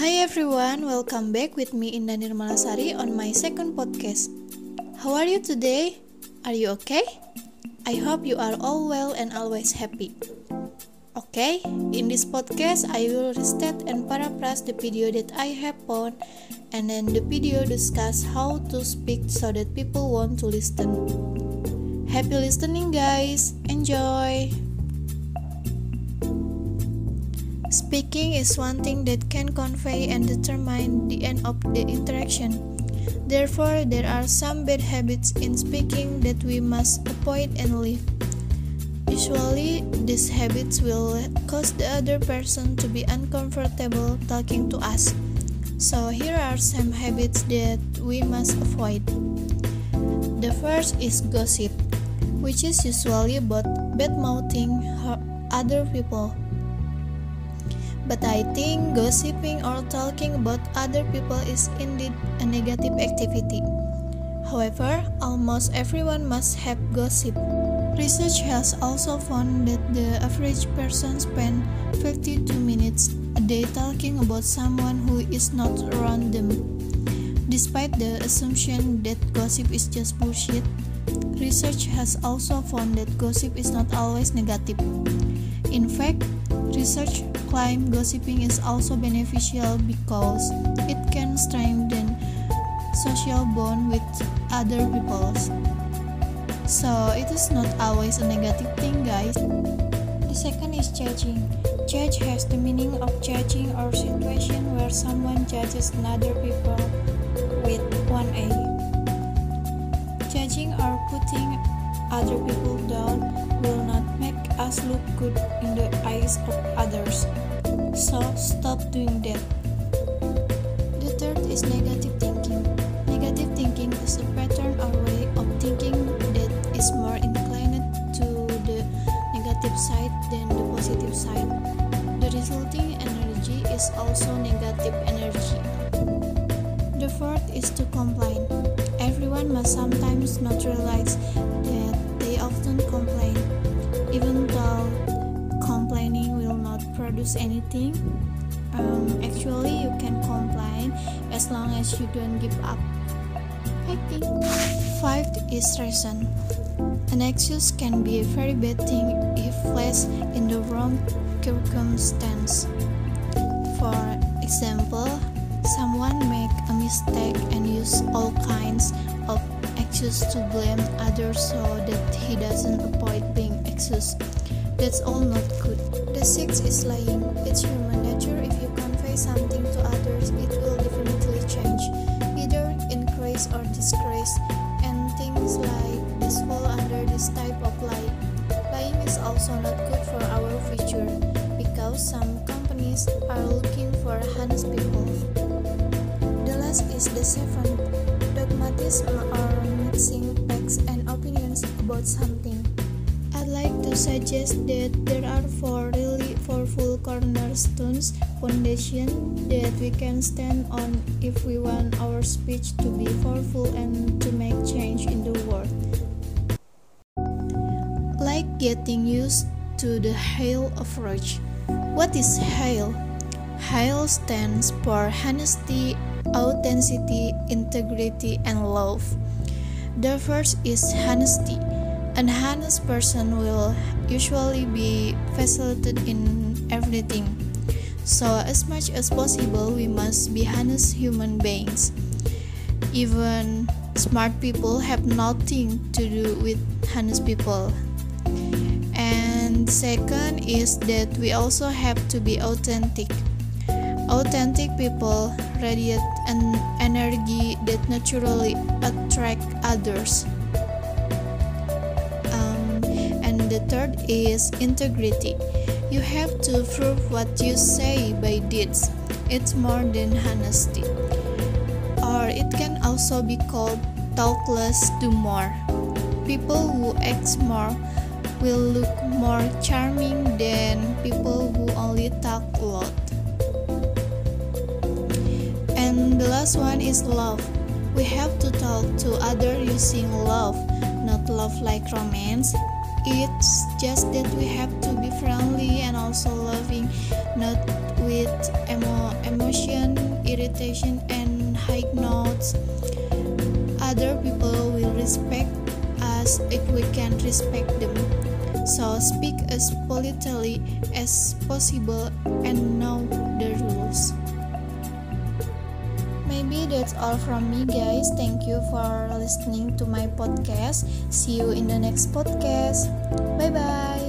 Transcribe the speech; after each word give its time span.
Hi 0.00 0.24
everyone, 0.24 0.88
welcome 0.88 1.28
back 1.28 1.60
with 1.60 1.76
me 1.76 1.92
Indah 1.92 2.16
Nirmalasari 2.16 2.96
on 2.96 3.12
my 3.12 3.36
second 3.36 3.76
podcast. 3.76 4.32
How 4.96 5.12
are 5.12 5.28
you 5.28 5.44
today? 5.44 6.00
Are 6.48 6.56
you 6.56 6.72
okay? 6.80 7.04
I 7.84 8.00
hope 8.00 8.24
you 8.24 8.40
are 8.40 8.56
all 8.64 8.88
well 8.88 9.12
and 9.12 9.28
always 9.36 9.76
happy. 9.76 10.16
Okay, 11.12 11.60
in 11.92 12.08
this 12.08 12.24
podcast 12.24 12.88
I 12.88 13.12
will 13.12 13.36
restate 13.36 13.84
and 13.84 14.08
paraphrase 14.08 14.64
the 14.64 14.72
video 14.72 15.12
that 15.12 15.36
I 15.36 15.52
have 15.60 15.76
found 15.84 16.16
and 16.72 16.88
then 16.88 17.04
the 17.04 17.20
video 17.20 17.68
discuss 17.68 18.24
how 18.24 18.64
to 18.72 18.80
speak 18.80 19.28
so 19.28 19.52
that 19.52 19.76
people 19.76 20.16
want 20.16 20.40
to 20.40 20.48
listen. 20.48 22.08
Happy 22.08 22.40
listening 22.40 22.88
guys. 22.88 23.52
Enjoy. 23.68 24.48
Speaking 27.70 28.34
is 28.34 28.58
one 28.58 28.82
thing 28.82 29.06
that 29.06 29.30
can 29.30 29.54
convey 29.54 30.10
and 30.10 30.26
determine 30.26 31.06
the 31.06 31.22
end 31.22 31.46
of 31.46 31.62
the 31.70 31.86
interaction. 31.86 32.58
Therefore, 33.30 33.86
there 33.86 34.10
are 34.10 34.26
some 34.26 34.66
bad 34.66 34.82
habits 34.82 35.30
in 35.38 35.54
speaking 35.54 36.18
that 36.26 36.42
we 36.42 36.58
must 36.58 37.06
avoid 37.06 37.54
and 37.54 37.78
leave. 37.78 38.02
Usually, 39.06 39.86
these 40.02 40.26
habits 40.26 40.82
will 40.82 41.14
cause 41.46 41.70
the 41.78 41.86
other 41.86 42.18
person 42.18 42.74
to 42.74 42.90
be 42.90 43.06
uncomfortable 43.06 44.18
talking 44.26 44.66
to 44.74 44.78
us. 44.82 45.14
So, 45.78 46.10
here 46.10 46.34
are 46.42 46.58
some 46.58 46.90
habits 46.90 47.46
that 47.46 47.78
we 48.02 48.18
must 48.26 48.58
avoid. 48.58 49.06
The 50.42 50.50
first 50.58 50.98
is 50.98 51.22
gossip, 51.22 51.70
which 52.42 52.66
is 52.66 52.82
usually 52.82 53.38
about 53.38 53.94
bad 53.94 54.18
mouthing 54.18 54.82
other 55.54 55.86
people. 55.94 56.34
But 58.10 58.26
I 58.26 58.42
think 58.58 58.98
gossiping 58.98 59.62
or 59.62 59.86
talking 59.86 60.34
about 60.34 60.58
other 60.74 61.06
people 61.14 61.38
is 61.46 61.70
indeed 61.78 62.10
a 62.42 62.44
negative 62.44 62.98
activity. 62.98 63.62
However, 64.50 64.98
almost 65.22 65.70
everyone 65.78 66.26
must 66.26 66.58
have 66.58 66.74
gossip. 66.90 67.38
Research 67.94 68.42
has 68.50 68.74
also 68.82 69.14
found 69.14 69.70
that 69.70 69.78
the 69.94 70.18
average 70.26 70.66
person 70.74 71.22
spends 71.22 71.62
52 72.02 72.50
minutes 72.58 73.14
a 73.38 73.40
day 73.46 73.62
talking 73.78 74.18
about 74.18 74.42
someone 74.42 75.06
who 75.06 75.22
is 75.30 75.54
not 75.54 75.70
around 75.94 76.34
them. 76.34 76.50
Despite 77.46 77.94
the 77.94 78.18
assumption 78.26 79.06
that 79.06 79.22
gossip 79.30 79.70
is 79.70 79.86
just 79.86 80.18
bullshit, 80.18 80.66
research 81.38 81.86
has 81.94 82.18
also 82.26 82.58
found 82.58 82.98
that 82.98 83.06
gossip 83.22 83.54
is 83.54 83.70
not 83.70 83.86
always 83.94 84.34
negative. 84.34 84.82
In 85.70 85.86
fact, 85.86 86.26
research 86.74 87.22
claim 87.48 87.90
gossiping 87.90 88.42
is 88.42 88.60
also 88.60 88.96
beneficial 88.96 89.78
because 89.86 90.50
it 90.86 90.98
can 91.12 91.36
strengthen 91.36 92.16
social 93.04 93.44
bond 93.54 93.90
with 93.90 94.02
other 94.52 94.86
people. 94.86 95.34
So 96.66 96.88
it 97.16 97.30
is 97.30 97.50
not 97.50 97.66
always 97.80 98.18
a 98.18 98.26
negative 98.26 98.70
thing, 98.76 99.02
guys. 99.04 99.34
The 99.34 100.34
second 100.34 100.74
is 100.74 100.88
judging. 100.90 101.42
Judge 101.88 102.18
has 102.22 102.46
the 102.46 102.56
meaning 102.56 102.94
of 103.02 103.10
judging 103.20 103.74
or 103.74 103.90
situation 103.92 104.76
where 104.76 104.90
someone 104.90 105.46
judges 105.46 105.90
another 105.98 106.30
people 106.38 106.78
with 107.66 107.82
one 108.06 108.30
A. 108.38 108.46
Judging 110.30 110.70
or 110.78 110.94
putting 111.10 111.58
other 112.10 112.38
people 112.44 112.76
down 112.88 113.20
will 113.62 113.84
not 113.84 114.02
make 114.18 114.34
us 114.58 114.82
look 114.84 115.00
good 115.16 115.36
in 115.62 115.74
the 115.74 115.88
eyes 116.04 116.36
of 116.48 116.54
others. 116.76 117.26
So 117.94 118.20
stop 118.36 118.78
doing 118.90 119.22
that. 119.22 119.40
The 121.00 121.10
third 121.18 121.38
is 121.46 121.62
negative 121.62 122.18
thinking. 122.18 122.62
Negative 123.06 123.50
thinking 123.54 123.92
is 124.04 124.18
a 124.18 124.24
pattern 124.34 124.78
or 124.80 124.90
way 125.06 125.28
of 125.36 125.46
thinking 125.62 126.06
that 126.34 126.50
is 126.74 126.90
more 126.92 127.16
inclined 127.16 127.82
to 128.18 128.26
the 128.66 128.82
negative 129.34 129.76
side 129.78 130.12
than 130.30 130.48
the 130.48 130.64
positive 130.74 131.14
side. 131.14 131.48
The 132.20 132.30
resulting 132.34 132.94
energy 133.00 133.62
is 133.70 133.90
also 133.96 134.34
negative 134.36 134.94
energy. 135.06 135.60
The 136.98 137.08
fourth 137.08 137.44
is 137.54 137.70
to 137.70 137.84
complain. 137.96 138.46
Everyone 139.00 139.52
must 139.52 139.72
sometimes 139.72 140.40
not 140.40 140.64
realize 140.64 141.16
produce 147.20 147.36
anything. 147.36 147.92
Um, 148.72 149.20
actually, 149.22 149.76
you 149.76 149.92
can 150.00 150.16
complain 150.24 150.92
as 151.32 151.50
long 151.50 151.68
as 151.76 152.00
you 152.00 152.08
don't 152.14 152.38
give 152.38 152.56
up. 152.64 152.78
I 153.88 153.96
think. 154.08 154.24
Fifth 155.00 155.52
is 155.52 155.78
reason. 155.78 156.26
An 157.12 157.20
excuse 157.20 157.72
can 157.72 158.02
be 158.02 158.20
a 158.20 158.24
very 158.24 158.54
bad 158.54 158.78
thing 158.88 159.12
if 159.36 159.54
placed 159.72 160.08
in 160.32 160.48
the 160.48 160.60
wrong 160.72 160.96
circumstance. 161.44 162.64
For 163.78 164.00
example, 164.40 165.20
someone 165.76 166.16
make 166.30 166.54
a 166.70 166.72
mistake 166.72 167.36
and 167.52 167.68
use 167.68 168.00
all 168.14 168.32
kinds 168.48 168.92
of 169.28 169.40
excuses 169.76 170.24
to 170.32 170.48
blame 170.52 170.80
others 170.98 171.50
so 171.50 171.60
that 171.84 172.14
he 172.14 172.36
doesn't 172.36 172.80
avoid 172.80 173.34
being 173.34 173.56
accused. 173.66 174.20
That's 174.78 175.00
all 175.02 175.20
not 175.20 175.44
good. 175.60 175.89
The 176.20 176.26
sixth 176.26 176.66
is 176.66 176.84
lying. 176.84 177.24
It's 177.48 177.64
human 177.64 178.04
nature. 178.04 178.36
If 178.36 178.52
you 178.60 178.68
convey 178.76 179.16
something 179.16 179.64
to 179.64 179.80
others, 179.80 180.28
it 180.28 180.52
will 180.60 180.76
definitely 180.76 181.40
change, 181.48 181.80
either 182.36 182.76
increase 182.92 183.48
or 183.48 183.64
decrease. 183.72 184.34
And 184.84 185.08
things 185.16 185.56
like 185.56 186.20
this 186.20 186.44
fall 186.44 186.66
under 186.68 187.08
this 187.08 187.30
type 187.30 187.56
of 187.64 187.72
lying. 187.80 188.12
Lying 188.68 189.00
is 189.00 189.16
also 189.16 189.56
not 189.64 189.80
good 189.88 190.04
for 190.12 190.20
our 190.36 190.52
future 190.68 191.08
because 191.56 191.96
some 191.96 192.44
companies 192.44 193.08
are 193.32 193.40
looking 193.40 193.88
for 194.04 194.20
honest 194.36 194.68
people. 194.68 195.08
The 196.44 196.60
last 196.60 196.84
is 196.92 197.08
the 197.08 197.24
seventh. 197.24 197.80
Dogmatism 198.36 199.08
or 199.08 199.48
mixing 199.88 200.36
facts 200.48 200.84
and 200.84 201.00
opinions 201.08 201.64
about 201.80 202.04
something. 202.04 202.59
I'd 203.34 203.46
like 203.46 203.70
to 203.86 203.94
suggest 203.94 204.66
that 204.66 204.90
there 205.06 205.24
are 205.24 205.42
four 205.62 205.90
really 205.94 206.34
powerful 206.46 206.98
cornerstones 206.98 208.12
foundation 208.40 209.06
that 209.48 209.72
we 209.78 209.90
can 209.90 210.20
stand 210.22 210.66
on 210.70 210.98
if 211.22 211.44
we 211.44 211.58
want 211.58 211.94
our 212.00 212.22
speech 212.22 212.76
to 212.78 212.90
be 212.90 213.06
powerful 213.22 213.70
and 213.76 214.20
to 214.22 214.32
make 214.32 214.58
change 214.66 215.06
in 215.06 215.22
the 215.22 215.38
world. 215.46 215.70
Like 218.18 218.46
getting 218.58 219.06
used 219.06 219.46
to 219.78 220.00
the 220.00 220.12
HAIL 220.12 220.72
approach. 220.76 221.38
What 221.94 222.16
is 222.16 222.36
HAIL? 222.36 222.92
HAIL 223.70 224.08
stands 224.08 224.72
for 224.82 225.12
honesty, 225.24 225.96
authenticity, 226.34 227.32
integrity, 227.48 228.38
and 228.44 228.66
love. 228.66 229.04
The 230.00 230.18
first 230.18 230.58
is 230.64 230.82
honesty. 231.06 231.58
An 232.16 232.28
honest 232.28 232.86
person 232.86 233.38
will 233.38 233.74
usually 234.08 234.66
be 234.66 235.16
facilitated 235.34 236.06
in 236.08 236.56
everything. 236.70 237.24
So, 238.04 238.26
as 238.44 238.66
much 238.68 238.90
as 238.90 239.10
possible, 239.10 239.70
we 239.70 239.86
must 239.86 240.34
be 240.34 240.46
honest 240.46 240.96
human 240.96 241.38
beings. 241.38 241.92
Even 242.92 243.68
smart 243.94 244.32
people 244.40 244.80
have 244.80 245.06
nothing 245.06 245.78
to 245.92 246.08
do 246.08 246.34
with 246.42 246.58
honest 246.96 247.24
people. 247.24 247.72
And 248.94 249.68
second 249.70 250.42
is 250.48 250.78
that 250.90 251.08
we 251.18 251.32
also 251.32 251.68
have 251.68 251.96
to 252.08 252.20
be 252.20 252.40
authentic. 252.40 253.08
Authentic 254.10 254.74
people 254.76 255.32
radiate 255.62 256.02
an 256.26 256.58
energy 256.80 257.56
that 257.64 257.78
naturally 257.88 258.56
attract 258.82 259.46
others. 259.62 260.26
The 263.50 263.58
third 263.66 263.98
is 264.08 264.50
integrity. 264.62 265.34
You 265.90 265.98
have 265.98 266.40
to 266.46 266.62
prove 266.62 267.10
what 267.10 267.26
you 267.42 267.56
say 267.58 268.14
by 268.22 268.38
deeds. 268.46 268.94
It's 269.28 269.58
more 269.58 269.82
than 269.82 270.14
honesty. 270.22 270.86
Or 271.98 272.30
it 272.30 272.46
can 272.54 272.78
also 272.86 273.22
be 273.26 273.38
called 273.50 273.82
talk 274.14 274.38
less, 274.46 274.90
do 275.02 275.10
more. 275.10 275.50
People 276.30 276.70
who 276.70 276.94
act 277.02 277.42
more 277.42 277.74
will 278.40 278.62
look 278.70 278.94
more 279.18 279.42
charming 279.60 280.38
than 280.38 280.78
people 281.02 281.50
who 281.50 281.66
only 281.74 282.10
talk 282.22 282.46
a 282.54 282.64
lot. 282.64 282.94
And 285.74 286.22
the 286.22 286.30
last 286.30 286.54
one 286.54 286.80
is 286.80 287.02
love. 287.02 287.42
We 287.96 288.04
have 288.04 288.38
to 288.46 288.50
talk 288.62 288.86
to 289.02 289.18
other 289.18 289.58
using 289.58 290.06
love, 290.22 290.54
not 291.02 291.26
love 291.26 291.60
like 291.60 291.90
romance. 291.90 292.54
It's 293.06 293.64
just 293.80 294.12
that 294.12 294.28
we 294.34 294.46
have 294.46 294.70
to 294.82 294.92
be 295.00 295.10
friendly 295.20 295.80
and 295.80 295.96
also 295.96 296.30
loving, 296.34 296.88
not 297.36 297.58
with 298.04 298.30
emo- 298.68 299.14
emotion 299.24 299.96
irritation 300.30 301.02
and 301.10 301.56
high 301.56 301.84
notes, 301.92 302.54
other 303.82 304.14
people 304.22 304.70
will 304.70 304.92
respect 304.94 305.50
us 306.00 306.38
if 306.50 306.62
we 306.70 306.82
can 306.92 307.16
respect 307.18 307.68
them. 307.80 307.94
So 308.66 308.98
speak 309.00 309.34
as 309.48 309.74
politely 309.88 310.62
as 310.94 311.34
possible 311.48 312.10
and 312.44 312.78
know 312.78 313.06
the 313.40 313.58
rules. 313.58 314.12
Maybe 316.30 316.64
that's 316.70 316.94
all 316.94 317.18
from 317.18 317.50
me, 317.50 317.66
guys. 317.66 318.06
Thank 318.14 318.46
you 318.46 318.62
for 318.70 319.10
listening 319.18 319.76
to 319.78 319.84
my 319.84 320.06
podcast. 320.14 320.86
See 321.10 321.42
you 321.42 321.50
in 321.50 321.66
the 321.66 321.74
next 321.76 322.14
podcast. 322.14 322.86
Bye 323.34 323.50
bye. 323.50 323.99